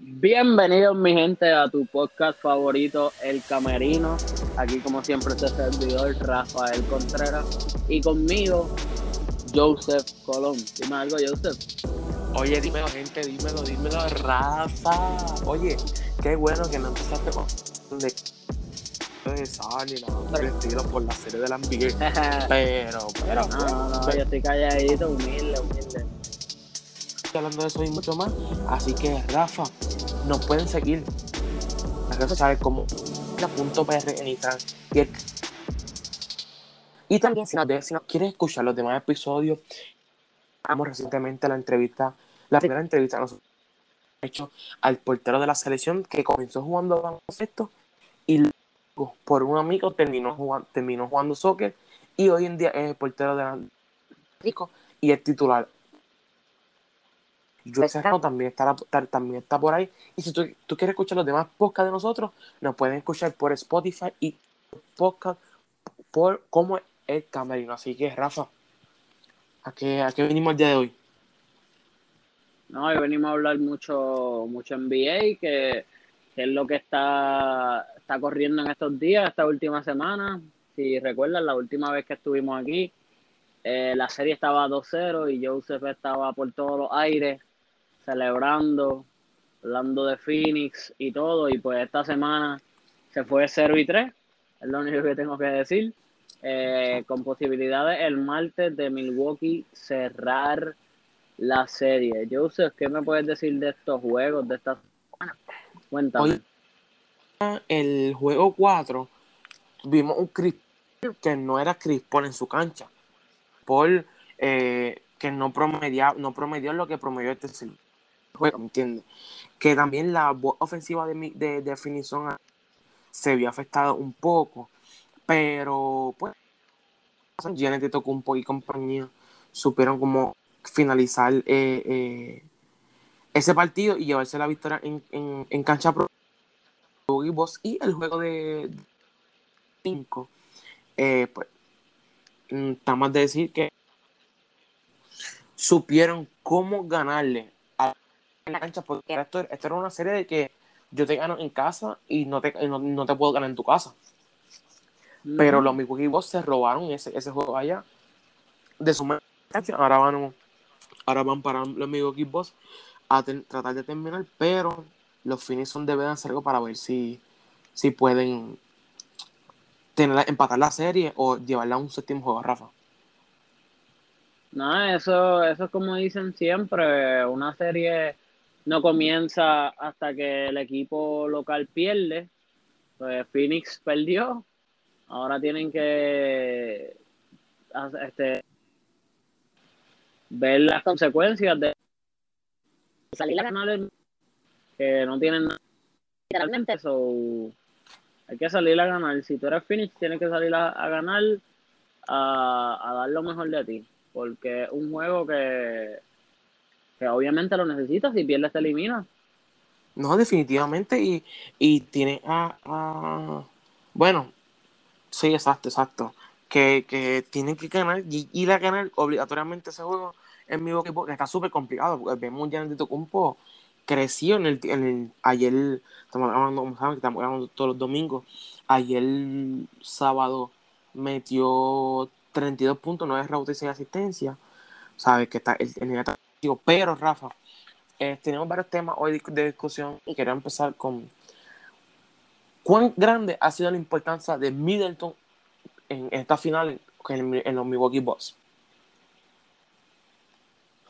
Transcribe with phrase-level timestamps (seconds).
[0.00, 4.16] Bienvenidos mi gente a tu podcast favorito, El Camerino.
[4.56, 7.44] Aquí como siempre este servidor Rafael Contreras
[7.88, 8.68] y conmigo
[9.52, 10.56] Joseph Colón.
[10.80, 11.58] Dime algo Joseph.
[12.36, 15.16] Oye, dímelo gente, dímelo, dímelo Rafa.
[15.44, 15.76] Oye,
[16.22, 18.14] qué bueno que no empezaste con de
[19.34, 21.58] de sal y nada estilo por la serie de la
[22.48, 26.06] pero, pero, no, no, yo estoy calladito, humilde, humilde
[27.36, 28.32] hablando de eso y mucho más.
[28.68, 29.64] Así que, Rafa,
[30.28, 31.02] nos pueden seguir.
[32.08, 32.86] Las redes sociales como
[33.40, 34.58] la punto PR en Instagram
[37.08, 39.58] y, también si nos, si nos quieres escuchar los demás episodios,
[40.68, 42.14] hemos recientemente la entrevista,
[42.50, 43.48] la primera entrevista que nosotros
[44.20, 47.70] hecho al portero de la selección que comenzó jugando baloncesto
[48.26, 51.74] y luego por un amigo terminó jugando, terminó jugando soccer
[52.16, 53.58] y hoy en día es el portero de la
[54.40, 54.70] Rico
[55.00, 55.68] y es titular
[57.88, 58.74] Cerrado también está,
[59.10, 59.90] también está por ahí.
[60.16, 60.42] Y si tú,
[60.76, 64.34] quieres escuchar los demás podcasts de nosotros, nos pueden escuchar por Spotify y
[64.96, 65.40] podcast
[66.10, 67.72] por como el camerino.
[67.72, 68.48] Así que, Rafa,
[69.64, 70.94] ¿a qué, a qué venimos el día de hoy?
[72.70, 75.84] No, hoy venimos a hablar mucho, mucho NBA, que,
[76.36, 80.40] es lo que está, está corriendo en estos días, esta última semana.
[80.76, 82.92] Si recuerdan, la última vez que estuvimos aquí,
[83.64, 87.40] eh, la serie estaba 2-0 y Joseph estaba por todos los aires
[88.08, 89.04] celebrando,
[89.62, 92.58] hablando de Phoenix y todo, y pues esta semana
[93.10, 94.12] se fue 0 y 3,
[94.60, 95.92] es lo único que tengo que decir,
[96.42, 100.74] eh, con posibilidades el martes de Milwaukee cerrar
[101.36, 102.26] la serie.
[102.30, 104.78] Joseph, ¿qué me puedes decir de estos juegos de esta
[105.12, 105.36] semana?
[105.90, 106.40] Cuéntame.
[107.68, 109.06] el juego 4
[109.84, 110.54] vimos un Chris
[111.20, 112.88] que no era Chris Paul en su cancha.
[113.66, 114.06] Paul
[114.38, 117.48] eh, que no promedió, no promedió lo que promedió este
[118.38, 119.04] juego, ¿me entiendes?
[119.58, 122.36] Que también la voz ofensiva de, de, definición
[123.10, 124.70] se vio afectada un poco,
[125.26, 126.34] pero pues
[127.56, 129.08] Janet un poco y compañía
[129.52, 132.42] supieron como finalizar eh, eh,
[133.34, 135.02] ese partido y llevarse la victoria en,
[135.48, 136.08] en, cancha pro
[137.62, 138.70] y el juego de
[139.82, 140.28] 5
[140.96, 141.48] eh, pues
[142.50, 143.70] mm, está más de decir que
[145.54, 147.50] supieron cómo ganarle
[148.48, 150.50] en la cancha porque esto, era una serie de que
[150.90, 153.94] yo te gano en casa y no te, no, te puedo ganar en tu casa.
[155.36, 157.84] Pero los Milwaukee Bucks se robaron ese, ese juego allá
[158.78, 159.04] de su.
[159.76, 160.34] Ahora van,
[161.04, 162.54] ahora van para los Milwaukee Bucks
[163.08, 164.84] a tratar de terminar, pero
[165.24, 167.20] los Phoenix son deben hacer algo para ver si,
[167.74, 168.58] si pueden
[169.94, 172.68] tener, empatar la serie o llevarla a un séptimo juego, Rafa.
[174.52, 178.16] No, eso, eso es como dicen siempre, una serie
[178.68, 182.28] no comienza hasta que el equipo local pierde.
[182.98, 184.44] Pues Phoenix perdió.
[185.06, 186.94] Ahora tienen que
[188.06, 188.44] este,
[190.28, 191.72] ver las consecuencias de
[193.12, 193.80] salir a ganar
[194.76, 195.58] que no tienen nada
[196.30, 197.50] literalmente eso
[198.28, 201.22] hay que salir a ganar si tú eres Phoenix tienes que salir a, ganar
[202.06, 206.00] a, a, dar lo mejor de ti porque es un juego que
[206.98, 209.06] que obviamente lo necesitas, si pierdes te elimina.
[209.94, 211.24] No, definitivamente, y,
[211.58, 213.44] y tiene a,
[213.94, 214.32] Bueno,
[215.10, 216.14] sí, exacto, exacto.
[216.48, 220.14] Que, que tienen que ganar y ir a ganar obligatoriamente ese juego
[220.48, 223.38] en mi equipo, que está súper complicado, porque vemos ya en Tocumpo
[223.86, 228.24] creció en el, en el ayer, estamos hablando, estamos hablando todos los domingos,
[228.68, 229.04] ayer
[229.82, 230.50] sábado
[230.94, 234.38] metió 32 puntos, 9 rebotes y 6 asistencia,
[234.96, 236.04] sabes que está el, el nivel
[236.64, 237.28] pero, Rafa,
[237.98, 241.08] eh, tenemos varios temas hoy de discusión y quería empezar con
[242.62, 245.14] cuán grande ha sido la importancia de Middleton
[245.88, 246.78] en esta final
[247.08, 248.36] en, los Milwaukee Bucks.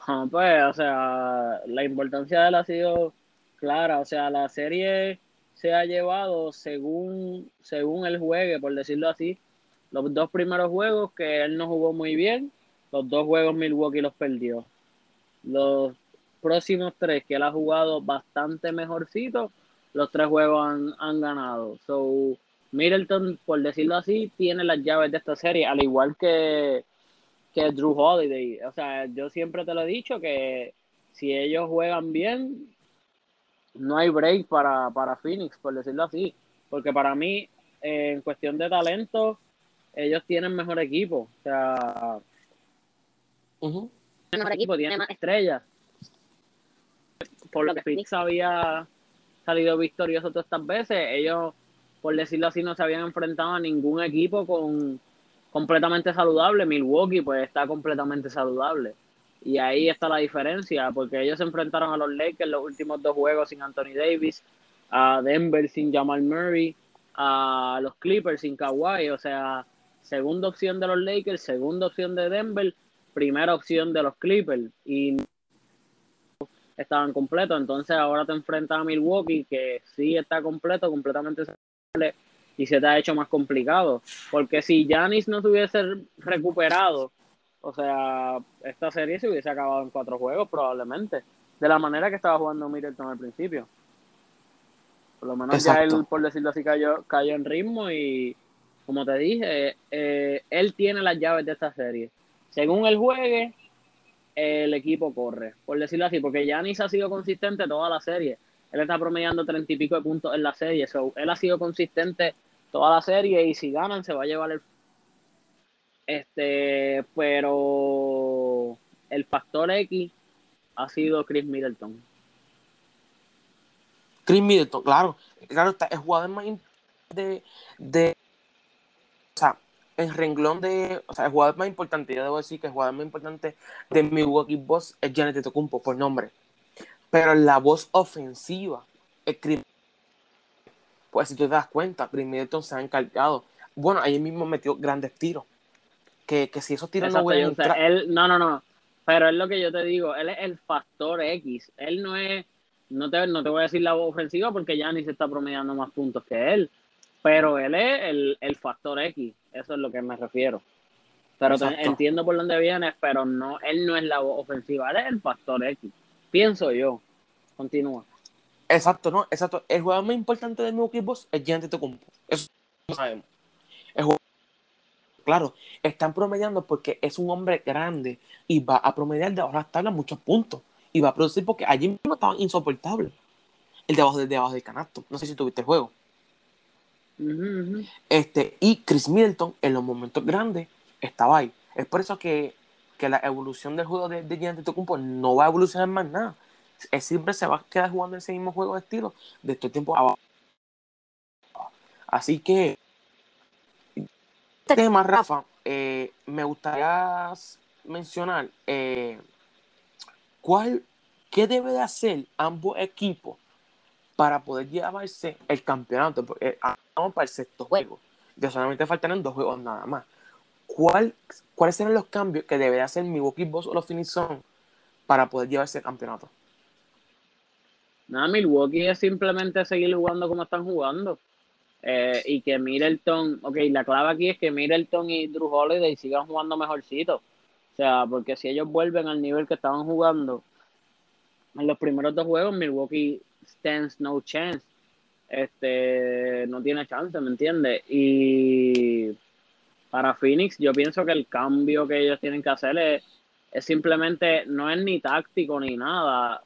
[0.06, 3.12] Ah, pues, o sea, la importancia de él ha sido
[3.56, 4.00] clara.
[4.00, 5.18] O sea, la serie
[5.54, 9.38] se ha llevado según, según él juegue, por decirlo así.
[9.90, 12.52] Los dos primeros juegos que él no jugó muy bien,
[12.92, 14.66] los dos juegos Milwaukee los perdió
[15.48, 15.96] los
[16.40, 19.50] próximos tres que él ha jugado bastante mejorcito,
[19.94, 21.78] los tres juegos han, ganado.
[21.86, 22.36] So,
[22.70, 26.84] Middleton, por decirlo así, tiene las llaves de esta serie, al igual que,
[27.54, 28.60] que Drew Holiday.
[28.60, 30.74] O sea, yo siempre te lo he dicho que
[31.12, 32.68] si ellos juegan bien,
[33.74, 36.34] no hay break para, para Phoenix, por decirlo así.
[36.68, 37.48] Porque para mí,
[37.80, 39.38] en cuestión de talento,
[39.94, 41.28] ellos tienen mejor equipo.
[41.40, 42.20] O sea,
[44.36, 45.62] mejor equipo, tiene más estrellas.
[47.50, 48.86] Por lo que Phoenix había,
[49.48, 50.98] salido victoriosos todas estas veces.
[51.10, 51.54] Ellos,
[52.02, 55.00] por decirlo así, no se habían enfrentado a ningún equipo con
[55.50, 56.66] completamente saludable.
[56.66, 58.92] Milwaukee, pues está completamente saludable.
[59.42, 63.14] Y ahí está la diferencia, porque ellos se enfrentaron a los Lakers los últimos dos
[63.14, 64.42] juegos sin Anthony Davis,
[64.90, 66.76] a Denver sin Jamal Murray,
[67.14, 69.08] a los Clippers sin Kawhi.
[69.08, 69.64] O sea,
[70.02, 72.74] segunda opción de los Lakers, segunda opción de Denver,
[73.14, 74.70] primera opción de los Clippers.
[74.84, 75.16] Y
[76.76, 77.60] estaban completos.
[77.60, 81.44] Entonces ahora te enfrentas a Milwaukee, que sí está completo, completamente
[82.56, 84.02] y se te ha hecho más complicado.
[84.30, 85.82] Porque si Janis no se hubiese
[86.18, 87.12] recuperado,
[87.60, 91.22] o sea, esta serie se hubiese acabado en cuatro juegos probablemente,
[91.58, 93.66] de la manera que estaba jugando Middleton al principio.
[95.20, 98.36] Por lo menos ya él, por decirlo así, cayó, cayó en ritmo y,
[98.86, 102.10] como te dije, eh, él tiene las llaves de esta serie.
[102.50, 103.54] Según él juegue,
[104.34, 108.38] el equipo corre, por decirlo así, porque Yanis ha sido consistente toda la serie.
[108.72, 110.86] Él está promediando treinta y pico de puntos en la serie.
[111.16, 112.34] él ha sido consistente
[112.70, 114.60] toda la serie y si ganan se va a llevar el...
[116.06, 118.78] Este, pero
[119.10, 120.10] el factor X
[120.76, 122.02] ha sido Chris Middleton.
[124.24, 125.16] Chris Middleton, claro,
[125.48, 126.44] claro, está, el jugador más
[127.14, 127.42] de,
[127.78, 128.14] de,
[129.98, 132.94] el renglón de, o sea, el jugador más importante, yo debo decir que el jugador
[132.94, 133.54] más importante
[133.90, 136.30] de Milwaukee Boss es Janet Tocumpo por nombre,
[137.10, 138.84] pero la voz ofensiva
[139.26, 139.60] es Chris
[141.10, 144.76] pues si tú te das cuenta, Chris Middleton se ha encargado, bueno, ahí mismo metió
[144.76, 145.44] grandes tiros,
[146.26, 148.62] que, que si esos tiros no vuelven él, no, no, no,
[149.04, 152.44] pero es lo que yo te digo, él es el factor X, él no es
[152.90, 155.74] no te, no te voy a decir la ofensiva porque ya ni se está promediando
[155.74, 156.70] más puntos que él.
[157.22, 159.34] Pero él es el, factor X.
[159.58, 160.62] Eso es lo que me refiero.
[161.38, 165.20] Pero entiendo por dónde vienes, pero no, él no es la ofensiva, él es el
[165.20, 165.90] factor X.
[166.30, 167.00] Pienso yo.
[167.56, 168.04] Continúa.
[168.68, 169.64] Exacto, no, exacto.
[169.68, 172.04] El jugador más importante de mi equipo es Giannis Tocumpo.
[172.28, 172.46] Eso
[172.88, 173.24] lo sabemos.
[175.24, 179.82] claro, están promediando porque es un hombre grande y va a promediar de ahora hasta
[179.90, 180.60] muchos puntos
[180.92, 183.12] y va a producir porque allí mismo estaba insoportable.
[183.86, 185.04] El de abajo, de abajo del canasto.
[185.08, 185.90] No sé si tuviste el juego.
[188.08, 190.68] Este, y Chris Middleton en los momentos grandes
[191.00, 191.52] estaba ahí.
[191.74, 192.54] Es por eso que,
[193.00, 194.64] la evolución del juego de, de Giannis
[194.98, 196.34] no va a evolucionar más nada.
[196.90, 199.96] Es siempre se va a quedar jugando ese mismo juego de estilo de este tiempo
[199.96, 200.18] abajo.
[202.06, 202.78] Así que
[203.94, 207.32] este tema, Rafa, eh, me gustaría
[207.84, 209.18] mencionar eh,
[210.40, 210.82] ¿Cuál,
[211.30, 213.36] ¿Qué debe de hacer ambos equipos
[214.18, 216.26] para poder llevarse el campeonato?
[216.26, 216.58] Porque
[216.96, 218.00] vamos para el sexto juego.
[218.34, 220.04] Ya solamente faltan dos juegos nada más.
[220.66, 221.14] ¿Cuál,
[221.54, 224.18] ¿Cuáles serán los cambios que debe hacer Milwaukee Boss o los Phoenix
[225.06, 226.28] para poder llevarse el campeonato?
[228.08, 231.16] Nada, Milwaukee es simplemente seguir jugando como están jugando.
[231.84, 236.26] Eh, y que Middleton, ok, la clave aquí es que Middleton y Drew Holiday sigan
[236.26, 237.18] jugando mejorcito.
[237.18, 240.42] O sea, porque si ellos vuelven al nivel que estaban jugando
[241.56, 244.66] en los primeros dos juegos, Milwaukee stands no chance.
[245.28, 247.82] Este, no tiene chance, ¿me entiendes?
[247.88, 249.12] Y
[249.90, 254.70] para Phoenix, yo pienso que el cambio que ellos tienen que hacer es, simplemente, no
[254.70, 256.42] es ni táctico ni nada.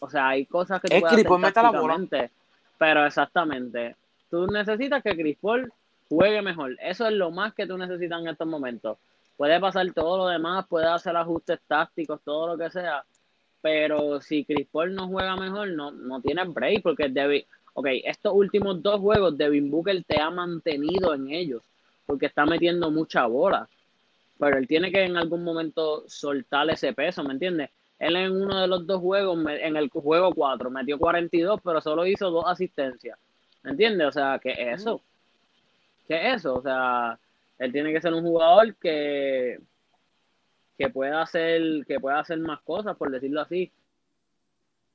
[0.00, 2.30] O sea, hay cosas que tú puedes hacer tácticamente,
[2.78, 3.96] pero exactamente,
[4.30, 5.72] tú necesitas que Chris Paul
[6.08, 6.76] juegue mejor.
[6.80, 8.98] Eso es lo más que tú necesitas en estos momentos
[9.42, 13.04] puede pasar todo lo demás, puede hacer ajustes tácticos, todo lo que sea,
[13.62, 18.34] pero si Chris Paul no juega mejor, no, no tiene break, porque Devin, ok, estos
[18.34, 21.62] últimos dos juegos, Devin Booker te ha mantenido en ellos,
[22.04, 23.68] porque está metiendo mucha bola,
[24.38, 27.70] pero él tiene que en algún momento soltar ese peso, ¿me entiendes?
[28.00, 32.04] Él en uno de los dos juegos, en el juego 4, metió 42, pero solo
[32.04, 33.16] hizo dos asistencias,
[33.62, 34.08] ¿me entiendes?
[34.08, 35.00] O sea, ¿qué es eso?
[36.08, 36.54] ¿Qué es eso?
[36.54, 37.16] O sea,
[37.60, 39.60] él tiene que ser un jugador que,
[40.82, 43.70] que pueda hacer, que pueda hacer más cosas, por decirlo así.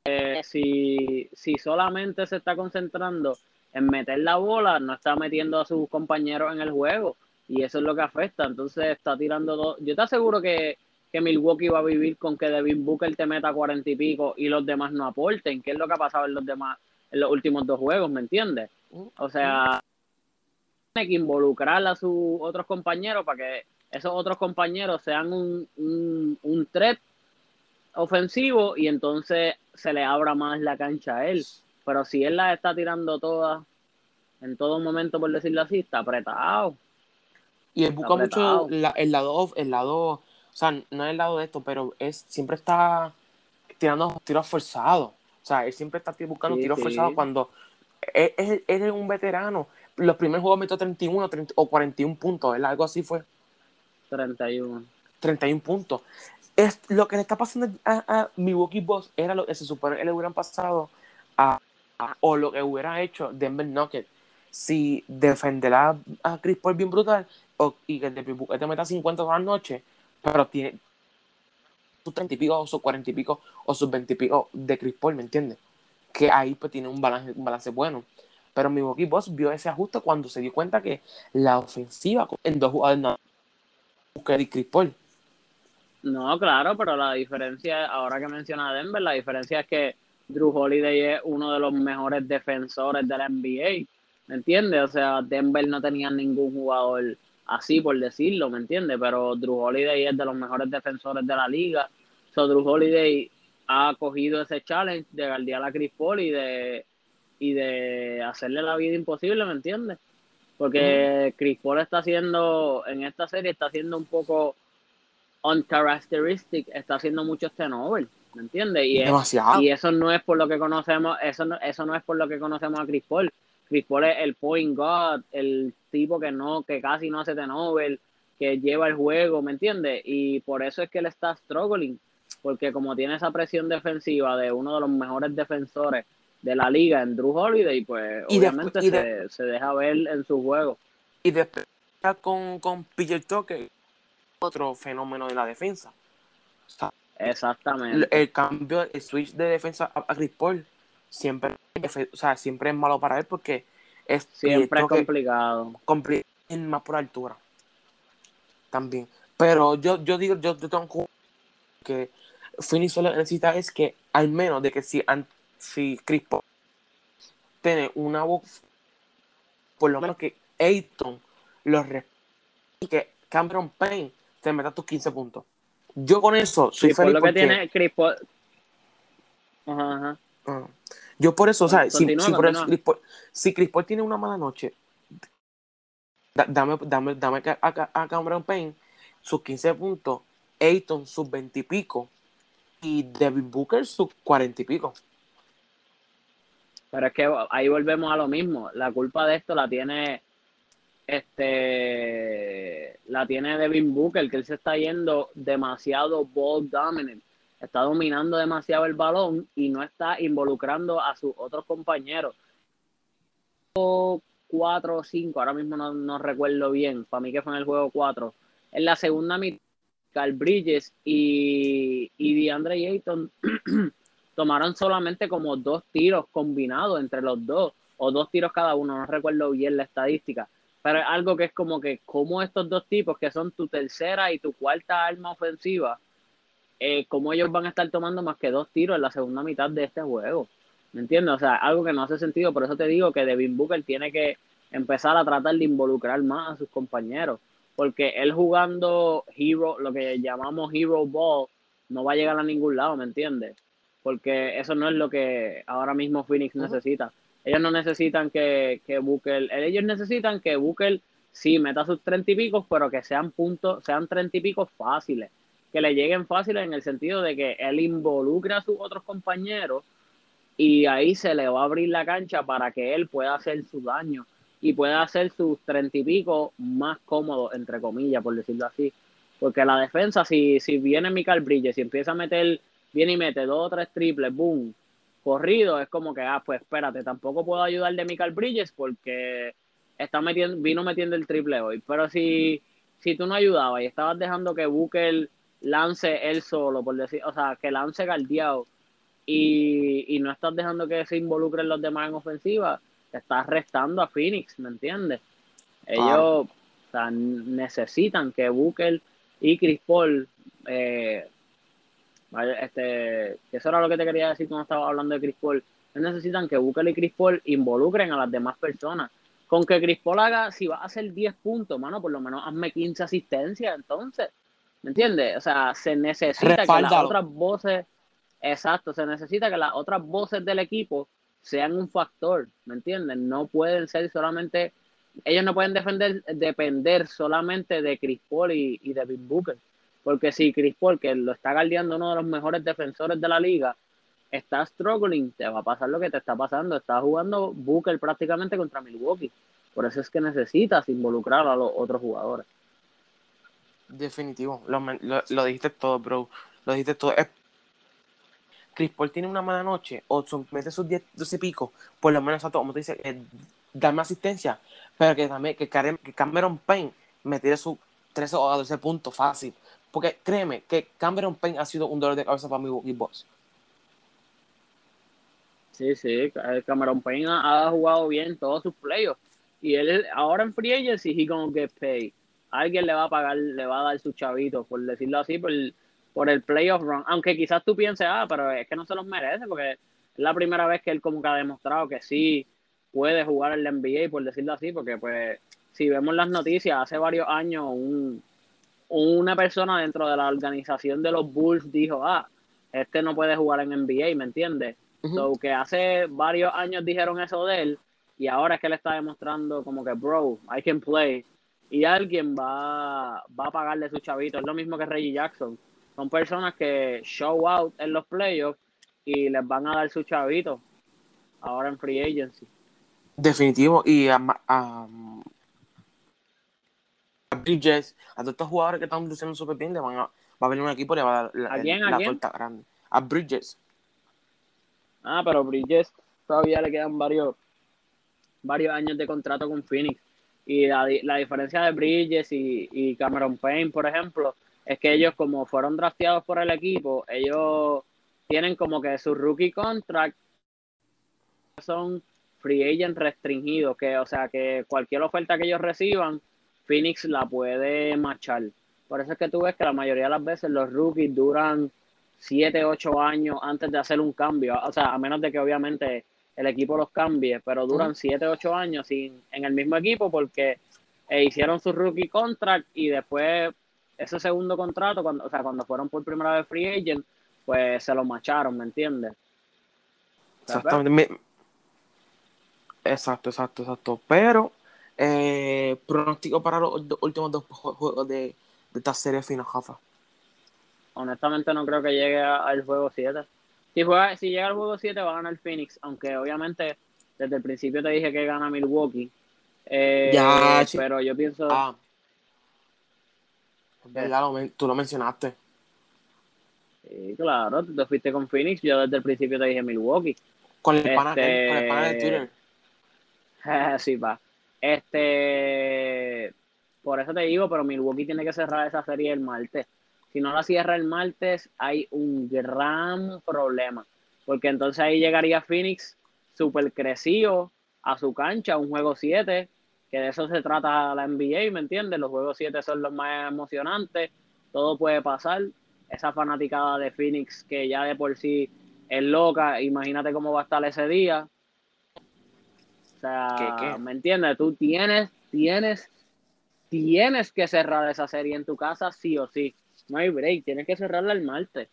[0.03, 3.37] Eh, si, si solamente se está concentrando
[3.73, 7.15] en meter la bola, no está metiendo a sus compañeros en el juego.
[7.47, 8.45] Y eso es lo que afecta.
[8.45, 9.77] Entonces está tirando dos.
[9.79, 10.77] Yo te aseguro que,
[11.11, 14.49] que Milwaukee va a vivir con que Devin Booker te meta cuarenta y pico y
[14.49, 15.61] los demás no aporten.
[15.61, 16.77] ¿Qué es lo que ha pasado en los demás,
[17.11, 18.09] en los últimos dos juegos?
[18.09, 18.69] ¿Me entiendes?
[19.17, 19.81] O sea,
[20.93, 26.65] que involucrar a sus otros compañeros para que esos otros compañeros sean un, un, un
[26.65, 26.99] threat
[27.95, 31.45] ofensivo y entonces se le abra más la cancha a él.
[31.85, 33.63] Pero si él la está tirando todas
[34.41, 36.75] en todo momento, por decirlo así, está apretado.
[37.73, 41.45] Y él busca mucho el lado, el lado, o sea, no es el lado de
[41.45, 43.13] esto, pero es siempre está
[43.77, 45.09] tirando tiros forzados.
[45.09, 47.51] O sea, él siempre está buscando tiros forzados cuando
[48.13, 49.67] él, es un veterano.
[49.95, 52.71] Los primeros juegos metió 31 o 41 puntos, ¿verdad?
[52.71, 53.23] Algo así fue.
[54.09, 54.83] 31.
[55.19, 56.01] 31 puntos.
[56.55, 59.97] Es, lo que le está pasando a, a Milwaukee Boss era lo que se supone
[59.97, 60.89] que le hubieran pasado
[61.37, 61.59] a,
[62.19, 64.07] o lo que hubiera hecho Denver Nuggets
[64.49, 69.45] si defenderá a Chris Paul bien brutal o, y que te meta 50 todas las
[69.45, 69.83] noches,
[70.21, 70.79] pero tiene
[72.03, 74.77] sus 30 y pico o sus 40 y pico o sus 20 y pico de
[74.77, 75.57] Chris Paul, ¿me entiendes?
[76.11, 78.03] Que ahí pues tiene un balance, un balance bueno.
[78.53, 81.01] Pero Milwaukee Boss vio ese ajuste cuando se dio cuenta que
[81.33, 83.19] la ofensiva en dos jugadores
[84.23, 84.93] que Chris Paul.
[86.03, 89.95] No, claro, pero la diferencia, ahora que menciona Denver, la diferencia es que
[90.27, 93.85] Drew Holiday es uno de los mejores defensores de la NBA,
[94.27, 94.81] ¿me entiendes?
[94.81, 98.97] O sea, Denver no tenía ningún jugador así, por decirlo, ¿me entiendes?
[98.99, 101.89] Pero Drew Holiday es de los mejores defensores de la liga.
[102.33, 103.29] So, Drew Holiday
[103.67, 106.85] ha cogido ese challenge de guardiar a Chris Paul y de,
[107.39, 109.97] y de hacerle la vida imposible, ¿me entiendes?
[110.57, 114.55] Porque Chris Paul está haciendo, en esta serie está haciendo un poco
[115.43, 118.85] uncharacteristic, está haciendo muchos turnovers, ¿me entiendes?
[118.85, 119.03] Y,
[119.61, 122.27] y eso no es por lo que conocemos, eso no, eso no es por lo
[122.27, 123.31] que conocemos a Chris Paul.
[123.69, 127.99] Chris Paul es el point guard, el tipo que no, que casi no hace turnover,
[128.39, 130.01] que lleva el juego, ¿me entiendes?
[130.05, 131.99] Y por eso es que él está struggling,
[132.41, 136.05] porque como tiene esa presión defensiva de uno de los mejores defensores
[136.41, 138.81] de la liga en Drew Holiday, pues obviamente
[139.29, 140.77] se, deja ver en su juego.
[141.23, 141.65] Y después
[142.21, 143.69] con, con PJ Tucker,
[144.39, 145.91] otro fenómeno de la defensa.
[147.19, 148.07] Exactamente.
[148.11, 150.65] El, cambio, el switch de defensa a, Chris Paul
[151.09, 151.55] siempre,
[152.13, 153.65] o sea, siempre es malo para él porque
[154.05, 155.73] es siempre es complicado.
[155.83, 157.35] Complicado más por altura.
[158.69, 159.07] También.
[159.35, 161.07] Pero yo, yo digo, yo, yo tengo
[161.83, 162.09] que
[162.59, 165.03] Phoenix solo necesita es que al menos de que si,
[165.57, 166.41] si Chris Paul
[167.61, 168.61] tiene una voz,
[169.77, 171.19] por lo menos que Ayton
[171.63, 171.85] lo
[172.79, 174.11] y que Cameron Payne
[174.41, 175.43] te meta tus 15 puntos.
[175.95, 177.13] Yo con eso soy feliz.
[177.13, 178.15] Por lo que tiene Chris Paul.
[179.65, 180.17] Ajá, ajá.
[180.45, 180.67] Ah.
[181.19, 182.05] Yo por eso, o sea, si,
[183.31, 184.73] si, Chris Paul, tiene una mala noche,
[186.47, 188.75] dame, dame, dame a, a, Cameron Payne
[189.21, 190.21] sus 15 puntos,
[190.59, 192.07] Ayton sus 20 y pico
[192.81, 194.93] y Devin Booker sus 40 y pico.
[196.89, 198.69] Pero es que ahí volvemos a lo mismo.
[198.73, 200.21] La culpa de esto la tiene
[201.05, 207.23] este la tiene Devin Booker, que él se está yendo demasiado ball dominant.
[207.59, 212.35] Está dominando demasiado el balón y no está involucrando a sus otros compañeros.
[213.73, 217.05] Cuatro o cinco, ahora mismo no, recuerdo bien.
[217.05, 218.33] Para mí que fue en el juego cuatro.
[218.71, 219.59] En la segunda mitad,
[220.13, 223.31] Carl Bridges y, y DeAndre Ayton
[224.37, 229.05] tomaron solamente como dos tiros combinados entre los dos, o dos tiros cada uno, no
[229.05, 230.47] recuerdo bien la estadística
[230.87, 234.31] pero es algo que es como que, como estos dos tipos, que son tu tercera
[234.31, 235.99] y tu cuarta arma ofensiva,
[236.79, 239.69] eh, como ellos van a estar tomando más que dos tiros en la segunda mitad
[239.69, 240.47] de este juego.
[240.93, 241.35] ¿Me entiendes?
[241.35, 242.53] O sea, algo que no hace sentido.
[242.53, 244.37] Por eso te digo que Devin Booker tiene que
[244.71, 247.41] empezar a tratar de involucrar más a sus compañeros.
[247.75, 251.47] Porque él jugando hero, lo que llamamos hero ball,
[251.89, 253.57] no va a llegar a ningún lado, ¿me entiendes?
[254.07, 257.11] Porque eso no es lo que ahora mismo Phoenix necesita.
[257.43, 261.01] Ellos no necesitan que, que Booker, ellos necesitan que Booker
[261.33, 265.29] sí meta sus treinta y pico, pero que sean puntos, sean treinta y pico fáciles,
[265.73, 269.83] que le lleguen fáciles en el sentido de que él involucre a sus otros compañeros
[270.55, 273.81] y ahí se le va a abrir la cancha para que él pueda hacer su
[273.81, 274.25] daño
[274.61, 278.93] y pueda hacer sus treinta y pico más cómodos, entre comillas, por decirlo así.
[279.37, 282.61] Porque la defensa, si, si viene Michael Bridges y empieza a meter,
[282.97, 284.73] viene y mete dos o tres triples, boom,
[285.23, 289.53] corrido, es como que, ah, pues espérate, tampoco puedo ayudar de Michael Bridges porque
[289.99, 291.83] está metiendo, vino metiendo el triple hoy.
[291.85, 292.59] Pero si,
[292.99, 295.29] si tú no ayudabas y estabas dejando que Booker
[295.61, 298.65] lance él solo, por decir, o sea, que lance galdeado
[299.27, 304.01] y, y no estás dejando que se involucren los demás en ofensiva, te estás restando
[304.01, 305.21] a Phoenix, ¿me entiendes?
[305.85, 306.47] Ellos
[307.11, 308.99] necesitan que Booker
[309.39, 310.27] y Chris Paul
[310.65, 311.27] eh,
[312.61, 315.63] este, eso era lo que te quería decir cuando estaba hablando de Chris Paul.
[315.95, 319.11] necesitan que Booker y Chris Paul involucren a las demás personas.
[319.47, 322.43] Con que Chris Paul haga, si va a hacer 10 puntos, mano, por lo menos
[322.45, 324.29] hazme 15 asistencias, entonces.
[324.81, 325.37] ¿Me entiendes?
[325.37, 327.85] O sea, se necesita que las otras voces,
[328.41, 331.07] exacto, se necesita que las otras voces del equipo
[331.41, 333.17] sean un factor, ¿me entiendes?
[333.17, 334.73] No pueden ser solamente,
[335.25, 339.57] ellos no pueden defender, depender solamente de Chris Paul y, y de Booker.
[340.07, 343.41] Porque si Chris Paul, que lo está guardiando uno de los mejores defensores de la
[343.41, 343.75] liga,
[344.31, 346.77] estás struggling, te va a pasar lo que te está pasando.
[346.77, 349.29] Estás jugando Booker prácticamente contra Milwaukee.
[349.75, 352.45] Por eso es que necesitas involucrar a los otros jugadores.
[353.89, 354.81] Definitivo, lo,
[355.27, 356.29] lo, dijiste todo, bro.
[356.65, 357.13] Lo dijiste todo.
[358.73, 362.41] Chris Paul tiene una mala noche o mete sus 10, 12 picos, por lo menos,
[362.43, 363.21] como te dice, eh,
[363.73, 364.57] darme asistencia,
[364.97, 366.93] pero que también que, Cameron Payne
[367.25, 367.77] me tire sus
[368.13, 369.53] 13 o 12 puntos fácil.
[369.91, 373.25] Porque créeme que Cameron Payne ha sido un dolor de cabeza para mi Boss.
[375.71, 376.31] Sí, sí,
[376.65, 379.21] Cameron Payne ha, jugado bien todos sus playoffs.
[379.61, 382.11] Y él ahora en free agency, he gonna get paid.
[382.49, 385.51] Alguien le va a pagar, le va a dar su chavito, por decirlo así, por
[386.17, 387.03] por el playoff run.
[387.05, 389.77] Aunque quizás tú pienses, ah, pero es que no se los merece, porque es
[390.15, 392.47] la primera vez que él como que ha demostrado que sí
[392.91, 395.39] puede jugar en la NBA, por decirlo así, porque pues
[395.73, 398.23] si vemos las noticias, hace varios años un,
[398.89, 402.27] una persona dentro de la organización de los Bulls dijo, ah,
[402.71, 404.75] este no puede jugar en NBA, ¿me entiendes?
[405.39, 407.79] que hace varios años dijeron eso de él
[408.17, 411.23] y ahora es que le está demostrando como que, bro, I can play.
[411.69, 414.39] Y alguien va, va a pagarle su chavito.
[414.39, 415.57] Es lo mismo que Reggie Jackson.
[415.95, 418.59] Son personas que show out en los playoffs
[419.05, 420.61] y les van a dar su chavito
[421.41, 422.47] ahora en free agency.
[423.15, 423.83] Definitivo.
[423.85, 424.87] Y a,
[427.47, 430.47] a, Bridges, a todos estos jugadores que están luciendo súper bien, le van a, va
[430.47, 432.63] a venir un equipo y le va a dar la, la, grande.
[432.89, 433.57] A Bridges.
[435.03, 435.91] Ah, pero Bridges
[436.25, 437.35] todavía le quedan varios,
[438.43, 440.01] varios años de contrato con Phoenix.
[440.45, 444.35] Y la, diferencia de Bridges y, Cameron Payne, por ejemplo,
[444.65, 447.83] es que ellos, como fueron drafteados por el equipo, ellos
[448.27, 450.15] tienen como que su rookie contract
[451.61, 452.01] son
[452.39, 456.21] free agent restringidos, que o sea que cualquier oferta que ellos reciban,
[456.67, 458.43] Phoenix la puede machar.
[458.87, 461.71] Por eso es que tú ves que la mayoría de las veces los rookies duran
[462.19, 464.59] 7, 8 años antes de hacer un cambio.
[464.63, 466.05] O sea, a menos de que obviamente
[466.35, 470.59] el equipo los cambie, pero duran 7, 8 años sin, en el mismo equipo porque
[471.09, 473.53] eh, hicieron su rookie contract y después
[473.97, 477.03] ese segundo contrato, cuando, o sea, cuando fueron por primera vez free agent,
[477.45, 479.13] pues se lo macharon, ¿me entiendes?
[480.43, 481.17] Exactamente.
[482.83, 484.01] Exacto, exacto, exacto.
[484.07, 484.51] Pero,
[484.97, 488.35] eh, pronóstico para los últimos dos juegos de,
[488.71, 489.79] de esta serie final, Jafa
[490.97, 493.21] honestamente no creo que llegue al juego 7.
[493.73, 496.77] Si, juega, si llega al juego 7 va a ganar Phoenix, aunque obviamente
[497.17, 499.09] desde el principio te dije que gana Milwaukee.
[499.65, 501.47] Eh, ya, pero yo pienso...
[501.49, 501.75] Ah.
[504.55, 505.35] tú lo mencionaste.
[506.87, 510.15] Sí, claro, tú te fuiste con Phoenix, yo desde el principio te dije Milwaukee.
[510.61, 512.29] Con el, pana, con el pana de Twitter.
[513.79, 514.19] sí, va.
[514.59, 516.33] Este,
[516.81, 519.67] por eso te digo, pero Milwaukee tiene que cerrar esa serie el martes
[520.11, 523.85] si no la cierra el martes, hay un gran problema.
[524.25, 525.97] Porque entonces ahí llegaría Phoenix
[526.33, 527.51] súper crecido
[527.83, 529.49] a su cancha, un juego 7,
[529.91, 531.99] que de eso se trata la NBA, ¿me entiendes?
[531.99, 534.11] Los juegos 7 son los más emocionantes,
[534.51, 535.43] todo puede pasar.
[535.89, 538.49] Esa fanaticada de Phoenix que ya de por sí
[538.89, 541.27] es loca, imagínate cómo va a estar ese día.
[542.97, 544.37] O sea, ¿me entiendes?
[544.37, 545.89] Tú tienes, tienes,
[546.69, 549.53] tienes que cerrar esa serie en tu casa sí o sí
[549.89, 551.69] no hay break, tienes que cerrarla el martes.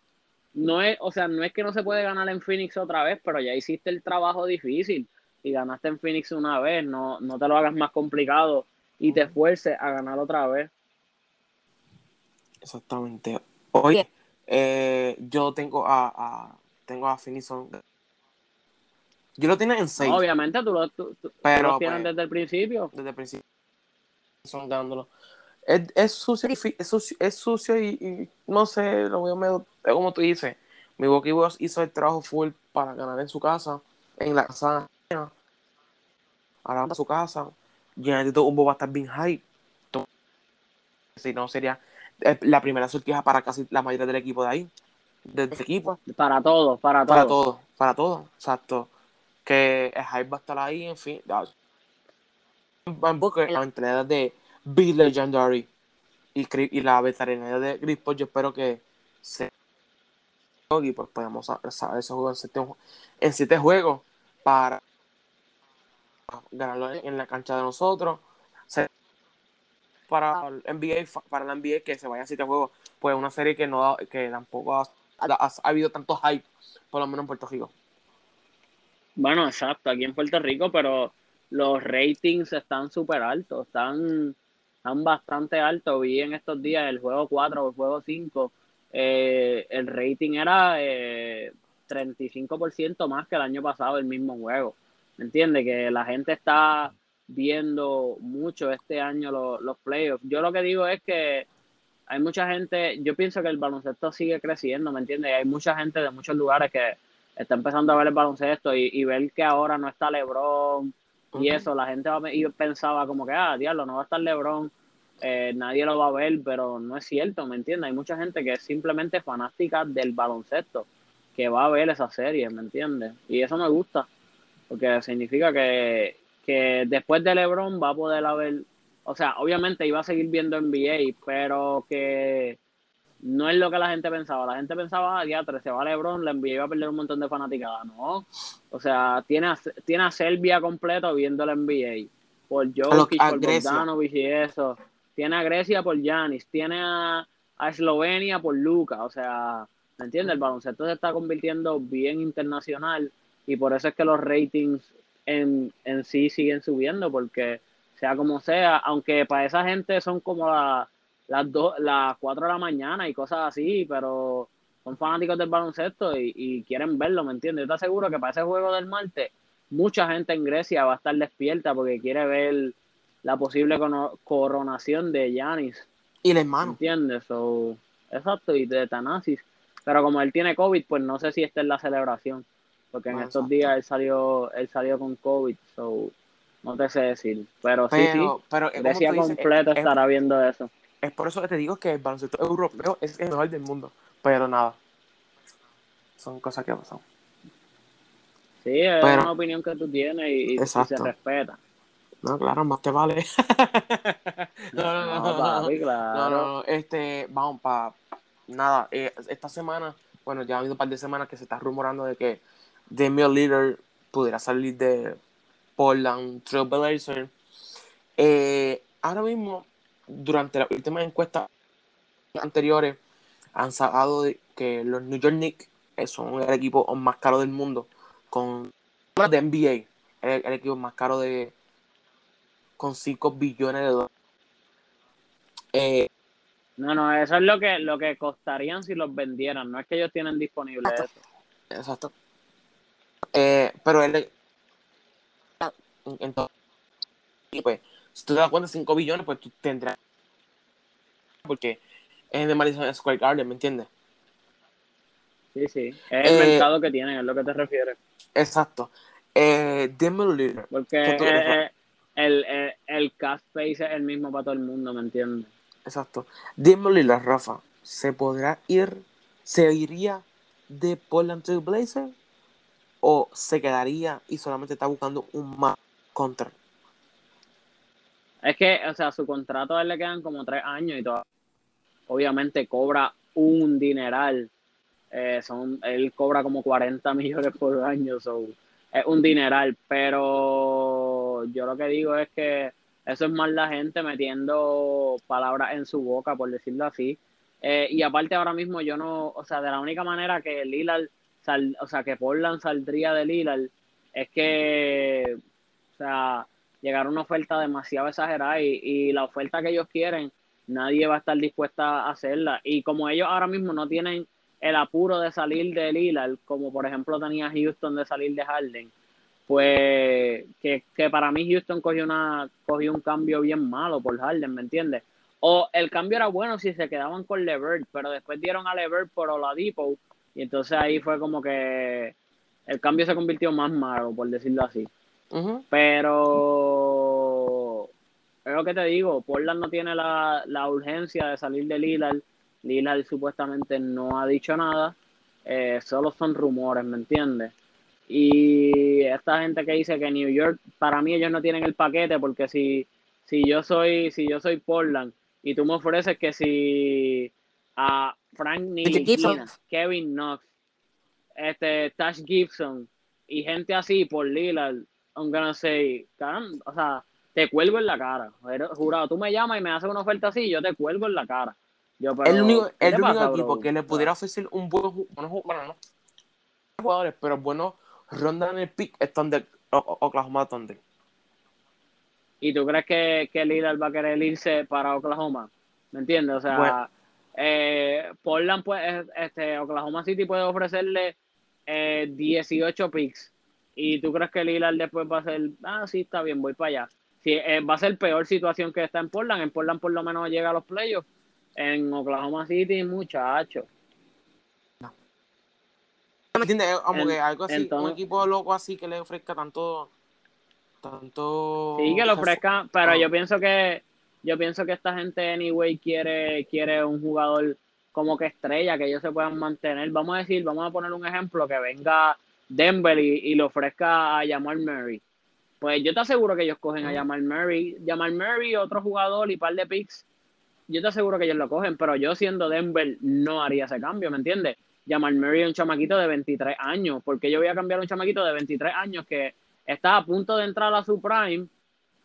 [0.53, 3.21] No es, o sea, no es que no se puede ganar en Phoenix otra vez,
[3.25, 5.09] pero ya hiciste el trabajo difícil
[5.43, 8.67] y ganaste en Phoenix una vez, no, no te lo hagas más complicado
[8.99, 10.71] y te esfuerces a ganar otra vez.
[12.61, 13.39] Exactamente.
[13.73, 14.09] Oye,
[14.47, 16.57] eh, yo tengo a, a,
[16.87, 17.51] tengo a Phoenix
[19.37, 20.13] yo lo tengo en 6.
[20.13, 22.91] obviamente tú lo, tienes pues, desde el principio.
[22.93, 23.45] Desde el principio.
[24.45, 25.09] Son dándolo
[25.67, 26.49] es, sucio,
[27.19, 30.57] es sucio, y, no sé, lo veo medio, como tú dices,
[30.99, 33.81] mi Boss hizo el trabajo full para ganar en su casa,
[34.19, 34.89] en la casa
[36.63, 37.49] ahora a su casa,
[38.33, 39.43] todo un va a estar bien high.
[41.17, 41.79] Si no, sería
[42.21, 44.69] eh, la primera sortija para casi la mayoría del equipo de ahí,
[45.23, 45.99] del equipo.
[46.17, 47.15] Para todo, para todo.
[47.15, 48.89] Para todo, para todo, exacto.
[49.45, 51.21] Que el hype va a estar ahí, en fin.
[52.87, 54.33] Van Booker, la mentalidad de
[54.65, 55.69] Be Legendary.
[56.35, 58.81] Y, y la veterinaria de Chris yo espero que
[59.21, 59.51] se
[60.83, 62.31] y pues podamos saber ese juego
[63.21, 64.01] en siete, juegos
[64.43, 64.83] para
[66.51, 68.19] ganarlo en la cancha de nosotros.
[70.09, 73.57] Para el NBA, para la NBA que se vaya a siete juegos, pues una serie
[73.57, 76.45] que no que tampoco ha, ha, habido tanto hype,
[76.91, 77.71] por lo menos en Puerto Rico.
[79.17, 81.15] Bueno, exacto, aquí en Puerto Rico, pero
[81.51, 84.35] los ratings están súper altos, están
[84.85, 86.01] están bastante altos.
[86.03, 88.53] Vi en estos días el juego 4 o el juego 5,
[88.93, 91.53] eh, el rating era eh,
[91.89, 94.75] 35% más que el año pasado el mismo juego.
[95.17, 95.65] ¿Me entiendes?
[95.65, 96.93] Que la gente está
[97.27, 100.25] viendo mucho este año los, los playoffs.
[100.29, 101.47] Yo lo que digo es que
[102.07, 105.33] hay mucha gente, yo pienso que el baloncesto sigue creciendo, ¿me entiendes?
[105.33, 106.99] Hay mucha gente de muchos lugares que
[107.37, 110.93] está empezando a ver el baloncesto y, ver que ahora no está LeBron
[111.41, 114.21] y eso, la gente va, y pensaba como que, ah, diablo, no va a estar
[114.21, 114.71] LeBron,
[115.21, 117.89] eh, nadie lo va a ver, pero no es cierto, ¿me entiendes?
[117.89, 120.87] Hay mucha gente que es simplemente fanática del baloncesto,
[121.35, 123.15] que va a ver esa serie, ¿me entiendes?
[123.29, 124.07] Y eso me gusta,
[124.69, 128.63] porque significa que, que después de LeBron va a poder haber
[129.05, 132.59] o sea, obviamente iba a seguir viendo NBA, pero que
[133.25, 134.45] no es lo que la gente pensaba.
[134.45, 137.19] La gente pensaba, ah, ya, se va LeBron, la NBA iba a perder un montón
[137.21, 137.87] de fanaticadas.
[137.87, 138.27] No.
[138.71, 142.07] O sea, tiene a, tiene a Serbia completo viendo la NBA.
[142.49, 144.77] Por Jokic, por Bogdanovic y eso.
[145.15, 146.47] Tiene a Grecia por Giannis.
[146.47, 147.27] Tiene a,
[147.67, 149.03] Eslovenia por Luca.
[149.05, 150.35] O sea, ¿me entiendes?
[150.35, 153.11] El baloncesto se está convirtiendo bien internacional
[153.47, 154.93] y por eso es que los ratings
[155.25, 157.63] en, en sí siguen subiendo porque
[157.99, 160.47] sea como sea, aunque para esa gente son como
[161.29, 164.49] las dos, las 4 de la mañana y cosas así, pero
[164.83, 167.63] son fanáticos del baloncesto y, quieren verlo, ¿me entiendes?
[167.65, 169.31] Yo te aseguro que para ese juego del martes,
[169.71, 172.73] mucha gente en Grecia va a estar despierta porque quiere ver
[173.23, 173.79] la posible
[174.25, 175.83] coronación de Yanis.
[176.23, 176.73] Y el hermano.
[176.73, 177.25] ¿Entiendes?
[177.25, 177.77] So,
[178.11, 179.41] exacto, y de Tanasis.
[179.85, 182.45] Pero como él tiene COVID, pues no sé si esta es la celebración.
[182.91, 185.57] Porque en estos días él salió, él salió con COVID.
[185.75, 186.11] So,
[186.63, 188.21] no te sé decir, pero, sí, sí.
[188.51, 190.71] Pero Grecia completo estará viendo eso.
[191.05, 193.93] Es por eso que te digo que el baloncesto europeo es el mejor del mundo.
[194.23, 194.75] Pero nada.
[196.17, 196.99] Son cosas que pasan.
[198.63, 201.59] Sí, es una opinión que tú tienes y, se respeta.
[202.23, 203.27] No, claro, más te vale.
[204.73, 207.93] no, no, no, no, no, no, este, vamos, para
[208.47, 211.59] nada, eh, esta semana, bueno, ya ha habido un par de semanas que se está
[211.59, 212.41] rumorando de que
[212.89, 213.79] Damian Leader
[214.11, 215.15] pudiera salir de,
[215.77, 217.29] Portland Trailblazers.
[218.17, 219.67] Eh, ahora mismo,
[220.07, 221.49] durante las últimas encuestas
[222.41, 222.97] anteriores,
[223.53, 224.25] han sacado
[224.57, 227.87] que los New York Knicks eh, son el equipo más caro del mundo,
[228.29, 228.73] con
[229.31, 229.87] de NBA,
[230.23, 231.53] el, equipo más caro de
[232.77, 234.17] con 5 billones de dólares.
[235.73, 236.09] Eh,
[236.77, 239.95] no, no, eso es lo que, lo que costarían si los vendieran, no es que
[239.95, 241.05] ellos tienen disponible eso.
[241.71, 242.13] Exacto.
[243.33, 244.29] pero el,
[246.05, 246.55] entonces,
[247.63, 247.81] pues,
[248.15, 249.97] si tú te das cuenta, 5 billones, pues tú tendrás.
[251.43, 251.81] Porque
[252.31, 253.89] es de Madison Square Garden, ¿me entiendes?
[255.53, 255.89] Sí, sí.
[256.09, 257.99] Es el eh, mercado que tienen, es lo que te refieres.
[258.33, 258.91] Exacto.
[259.35, 261.71] Eh, dime Porque eh,
[262.15, 265.51] el, el, el cast space es el mismo para todo el mundo, ¿me entiendes?
[265.85, 266.27] Exacto.
[266.57, 267.61] Dime Rafa.
[267.83, 269.03] ¿Se podrá ir,
[269.43, 270.23] se iría
[270.69, 272.09] de Portland to Blazer?
[273.01, 275.77] ¿O se quedaría y solamente está buscando un más
[276.13, 276.51] contra.
[278.45, 281.23] Es que, o sea, su contrato a él le quedan como tres años y todo.
[282.09, 284.51] Obviamente cobra un dineral.
[285.11, 288.47] Eh, son, él cobra como 40 millones por año, so,
[288.93, 292.73] es un dineral, pero yo lo que digo es que
[293.07, 297.19] eso es más la gente metiendo palabras en su boca, por decirlo así.
[297.63, 301.09] Eh, y aparte ahora mismo yo no, o sea, de la única manera que Lillard,
[301.41, 303.69] sal, o sea, que Portland saldría de Lillard
[304.13, 305.39] es que
[305.95, 306.47] o sea,
[306.85, 310.31] llegar a una oferta demasiado exagerada y, la oferta que ellos quieren,
[310.67, 312.61] nadie va a estar dispuesta a hacerla.
[312.63, 314.27] Y como ellos ahora mismo no tienen
[314.61, 318.91] el apuro de salir de Lillard, como por ejemplo tenía Houston de salir de Harden,
[319.47, 324.61] pues que, para mí Houston cogió, una, cogió un cambio bien malo por Harden, ¿me
[324.61, 325.03] entiendes?
[325.41, 329.11] O el cambio era bueno si se quedaban con Levert, pero después dieron a Levert
[329.11, 329.97] por Oladipo
[330.35, 332.15] y entonces ahí fue como que
[332.67, 334.87] el cambio se convirtió más malo, por decirlo así.
[335.69, 336.35] Pero
[338.45, 342.21] es lo que te digo, Portland no tiene la, urgencia de salir de Lillard.
[342.63, 344.95] Lillard supuestamente no ha dicho nada,
[345.45, 347.53] eh, solo son rumores, ¿me entiendes?
[348.07, 352.19] Y esta gente que dice que New York, para mí ellos no tienen el paquete
[352.19, 352.87] porque si,
[353.25, 357.33] si yo soy si yo soy Portland y tú me ofreces que si
[357.77, 360.45] a Frank Ntilikina, Kevin Knox,
[361.35, 362.87] este Tash Gibson
[363.27, 364.85] y gente así por Lillard
[365.17, 366.07] I'm gonna say,
[366.65, 368.33] o sea, te cuelgo en la cara.
[368.75, 371.27] Jurado, tú me llamas y me haces una oferta así, yo te cuelgo en la
[371.27, 371.57] cara.
[371.99, 375.77] Yo, el único, el único equipo que le pudiera ofrecer un buen bueno, bueno, no
[376.83, 377.75] jugadores, pero buenos
[378.11, 380.79] ronda en el pick es Thunder, Oklahoma Thunder.
[382.41, 385.49] ¿Y tú crees que, que Lillard va a querer irse para Oklahoma?
[385.93, 386.37] ¿Me entiendes?
[386.37, 386.91] O sea,
[387.37, 391.17] eh, Portland, pues, este, Oklahoma City puede ofrecerle
[391.65, 393.34] eh, 18 picks
[393.75, 396.69] y tú crees que Lillard después va a ser, ah, sí, está bien, voy para
[396.69, 396.89] allá.
[397.23, 399.43] Si, eh, va a ser peor situación que está en Portland.
[399.43, 401.09] En Portland por lo menos llega a los playoffs.
[401.57, 403.65] En Oklahoma City, muchacho.
[404.81, 404.93] No.
[406.35, 406.81] ¿Me entiendes?
[406.81, 409.91] Como que algo así, un equipo loco así que le ofrezca tanto.
[410.81, 411.77] Tanto.
[411.81, 413.83] Sí, que le ofrezca, pero yo pienso que.
[414.23, 417.59] Yo pienso que esta gente, anyway, quiere, quiere un jugador
[417.93, 419.91] como que estrella, que ellos se puedan mantener.
[419.91, 422.17] Vamos a decir, vamos a poner un ejemplo, que venga
[422.55, 425.01] Denver y, le ofrezca a Jamal Murray.
[425.59, 429.37] Pues yo te aseguro que ellos cogen a Jamal Murray, Jamal Murray, otro jugador y
[429.37, 430.05] par de picks.
[430.69, 434.11] Yo te aseguro que ellos lo cogen, pero yo siendo Denver no haría ese cambio,
[434.11, 434.57] ¿me entiendes?
[434.87, 437.03] Jamal Murray es un chamaquito de 23 años.
[437.05, 439.35] porque yo voy a cambiar a un chamaquito de 23 años que
[439.67, 441.47] está a punto de entrar a su prime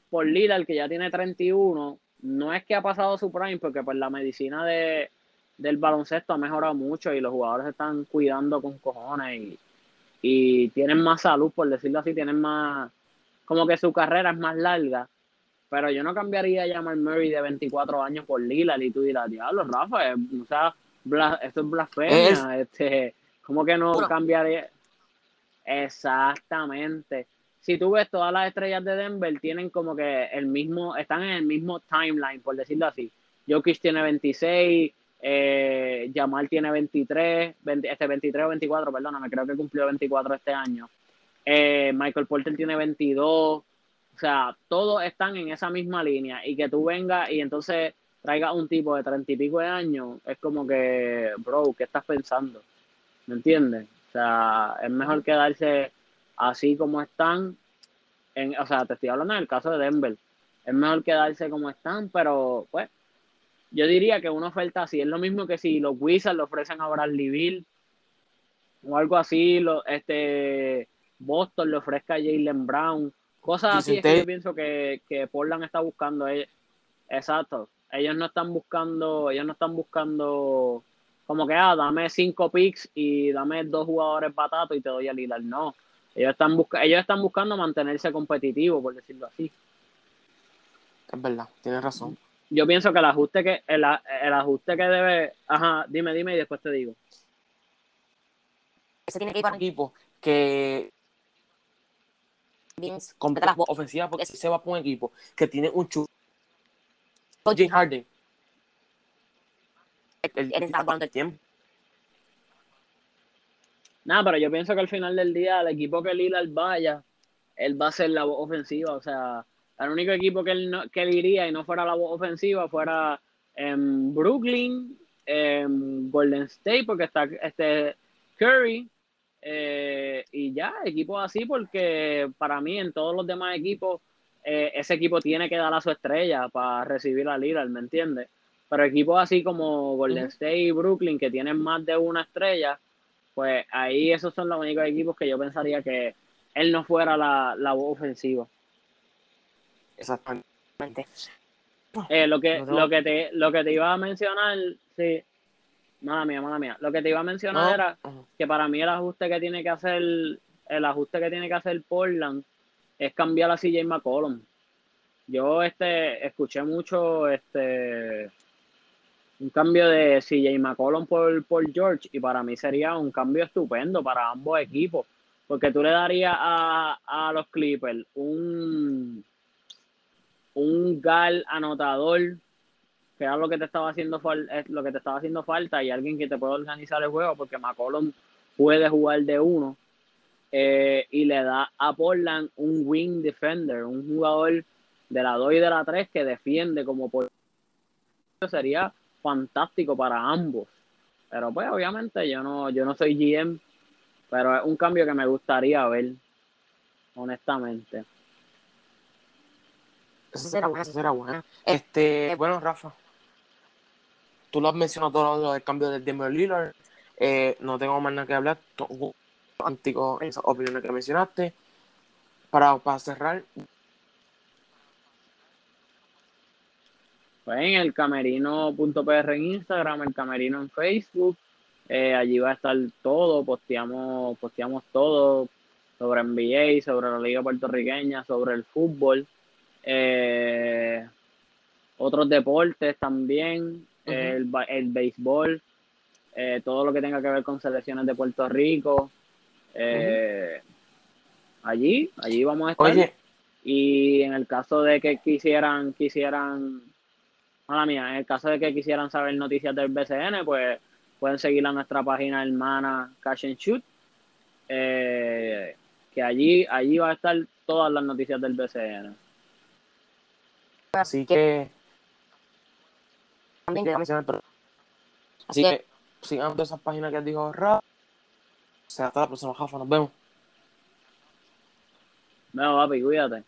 [0.10, 2.00] por Lillard, que ya tiene 31?
[2.22, 5.12] No es que ha pasado su prime, porque pues la medicina de,
[5.58, 9.60] del baloncesto ha mejorado mucho y los jugadores se están cuidando con cojones y
[10.22, 12.92] y tienen más salud, por decirlo así, tienen más,
[13.46, 15.08] como que su carrera es más larga.
[15.70, 19.30] Pero yo no cambiaría a Jamal Murray de 24 años por Lillard y tú dirás,
[19.30, 20.76] diablo, Rafa, o sea,
[21.42, 24.70] esto es blasfemia, este, ¿cómo que no cambiaría?
[25.64, 27.28] Exactamente.
[27.60, 31.30] Si tú ves todas las estrellas de Denver tienen como que el mismo, están en
[31.30, 33.12] el mismo timeline, por decirlo así.
[33.48, 39.86] Jokic tiene 26, eh, Jamal tiene 23, este 23 o 24, perdóname, creo que cumplió
[39.86, 40.90] 24 este año.
[41.46, 43.34] Eh, Michael Porter tiene 22.
[43.36, 43.64] O
[44.18, 46.46] sea, todos están en esa misma línea.
[46.46, 50.18] Y que tú vengas y entonces traigas un tipo de 30 y pico de años,
[50.26, 52.62] es como que, bro, ¿qué estás pensando?
[53.28, 53.88] ¿Me entiendes?
[54.10, 55.92] O sea, es mejor quedarse
[56.36, 57.58] así como están.
[58.36, 60.18] En, o sea, te estoy hablando en el caso de Denver.
[60.66, 62.90] Es mejor quedarse como están, pero pues
[63.72, 66.82] yo diría que una oferta así es lo mismo que si los Wizards le ofrecen
[66.82, 67.66] a Bradley Bill
[68.84, 70.88] o algo así, lo, este
[71.20, 75.64] Boston le ofrezca a Jalen Brown, cosas así es que yo pienso que, que Portland
[75.64, 76.28] está buscando.
[76.28, 76.48] Eh,
[77.10, 77.70] exacto.
[77.92, 80.84] Ellos no están buscando, ellos no están buscando
[81.28, 85.14] como que ah, dame cinco picks y dame dos jugadores batatos y te doy a
[85.14, 85.44] Lillard.
[85.44, 85.76] No.
[86.16, 89.52] Ellos están buscando, ellos están buscando mantenerse competitivos, por decirlo así.
[91.12, 92.18] Es verdad, tienes razón
[92.50, 96.38] yo pienso que el ajuste que el, el, ajuste que debe, ajá, dime, dime y
[96.38, 96.94] después te digo.
[99.06, 100.92] Ese tiene que ir para un equipo que
[103.18, 106.06] completa las ofensivas porque si se va para un equipo que tiene un chulo
[107.46, 108.06] James Harden.
[110.22, 111.38] Está jugando el tiempo.
[114.06, 117.04] Nada, pero yo pienso que al final del día el equipo que Lillard vaya,
[117.56, 119.46] él va a ser la voz ofensiva, o sea,
[119.80, 123.20] el único equipo que él, que iría y no fuera la voz ofensiva fuera
[123.56, 127.96] en Brooklyn, en Golden State, porque está este
[128.38, 128.90] Curry,
[129.42, 134.02] eh, y ya, equipos así, porque para mí en todos los demás equipos,
[134.44, 138.30] eh, ese equipo tiene que dar a su estrella para recibir a Lillard, ¿me entiendes?
[138.70, 142.80] Pero equipos así como Golden State y Brooklyn, que tienen más de una estrella,
[143.34, 146.16] pues ahí esos son los únicos equipos que yo pensaría que
[146.54, 148.48] él no fuera la, la voz ofensiva.
[150.00, 151.06] Exactamente.
[152.08, 154.58] Eh, lo, que, lo, que te, lo que te iba a mencionar,
[154.96, 155.22] sí,
[156.02, 156.78] mala mía, mala mía.
[156.80, 157.98] Lo que te iba a mencionar era
[158.38, 161.82] que para mí el ajuste que tiene que hacer, el ajuste que tiene que hacer
[161.88, 162.44] Portland
[162.98, 164.40] es cambiar a CJ McCollum.
[165.28, 168.32] Yo este escuché mucho este
[169.40, 174.04] un cambio de CJ McCollum por, por George y para mí sería un cambio estupendo
[174.04, 175.06] para ambos equipos
[175.48, 179.24] porque tú le darías a, a los Clippers un
[180.60, 182.38] un gal anotador,
[183.18, 184.22] que era lo que te estaba haciendo
[184.68, 187.58] lo que te estaba haciendo falta, y alguien que te pueda organizar el juego, porque
[187.58, 188.12] McCollum
[188.56, 189.78] puede jugar de uno,
[190.52, 194.64] eh, y le da a Portland un wing defender, un jugador
[195.10, 197.30] de la 2 y de la 3 que defiende como por
[198.50, 198.92] sería
[199.22, 200.68] fantástico para ambos.
[201.30, 203.60] Pero pues obviamente yo no, yo no soy GM,
[204.30, 206.14] pero es un cambio que me gustaría ver,
[207.16, 208.06] honestamente.
[210.32, 211.44] Eso será bueno, eso será bueno.
[211.66, 212.94] Este, bueno, Rafa,
[214.52, 216.74] tú lo has mencionado todo lo del cambio del Denver Lillard.
[217.18, 218.58] Eh, no tengo más nada que hablar.
[219.60, 221.54] Antico, esas opiniones que mencionaste.
[222.50, 223.44] Para, para cerrar.
[227.46, 231.38] Pues en el camerino.pr en Instagram, el camerino en Facebook.
[231.88, 235.48] Eh, allí va a estar todo, posteamos, posteamos todo
[235.98, 239.28] sobre NBA, sobre la liga puertorriqueña, sobre el fútbol.
[239.84, 241.08] Eh,
[241.98, 245.62] otros deportes también, el, el, béisbol,
[246.36, 249.12] eh, todo lo que tenga que ver con selecciones de Puerto Rico.
[249.74, 250.62] Eh,
[251.64, 253.14] allí, allí vamos a estar.
[253.64, 256.82] Y en el caso de que quisieran, quisieran,
[257.68, 260.80] mala mía, en el caso de que quisieran saber noticias del BCN, pues
[261.20, 263.84] pueden seguir a nuestra página hermana Cash and Shoot,
[264.70, 265.76] eh,
[266.14, 269.16] que allí, allí va a estar todas las noticias del BCN.
[270.94, 271.70] Así que
[275.48, 275.86] Así que
[276.22, 277.78] sigan todas esas páginas que dijo Ra.
[277.78, 277.82] O
[278.88, 279.78] sea, hasta la próxima, Jafa.
[279.78, 280.12] Nos vemos.
[282.54, 283.44] No, papi, cuídate.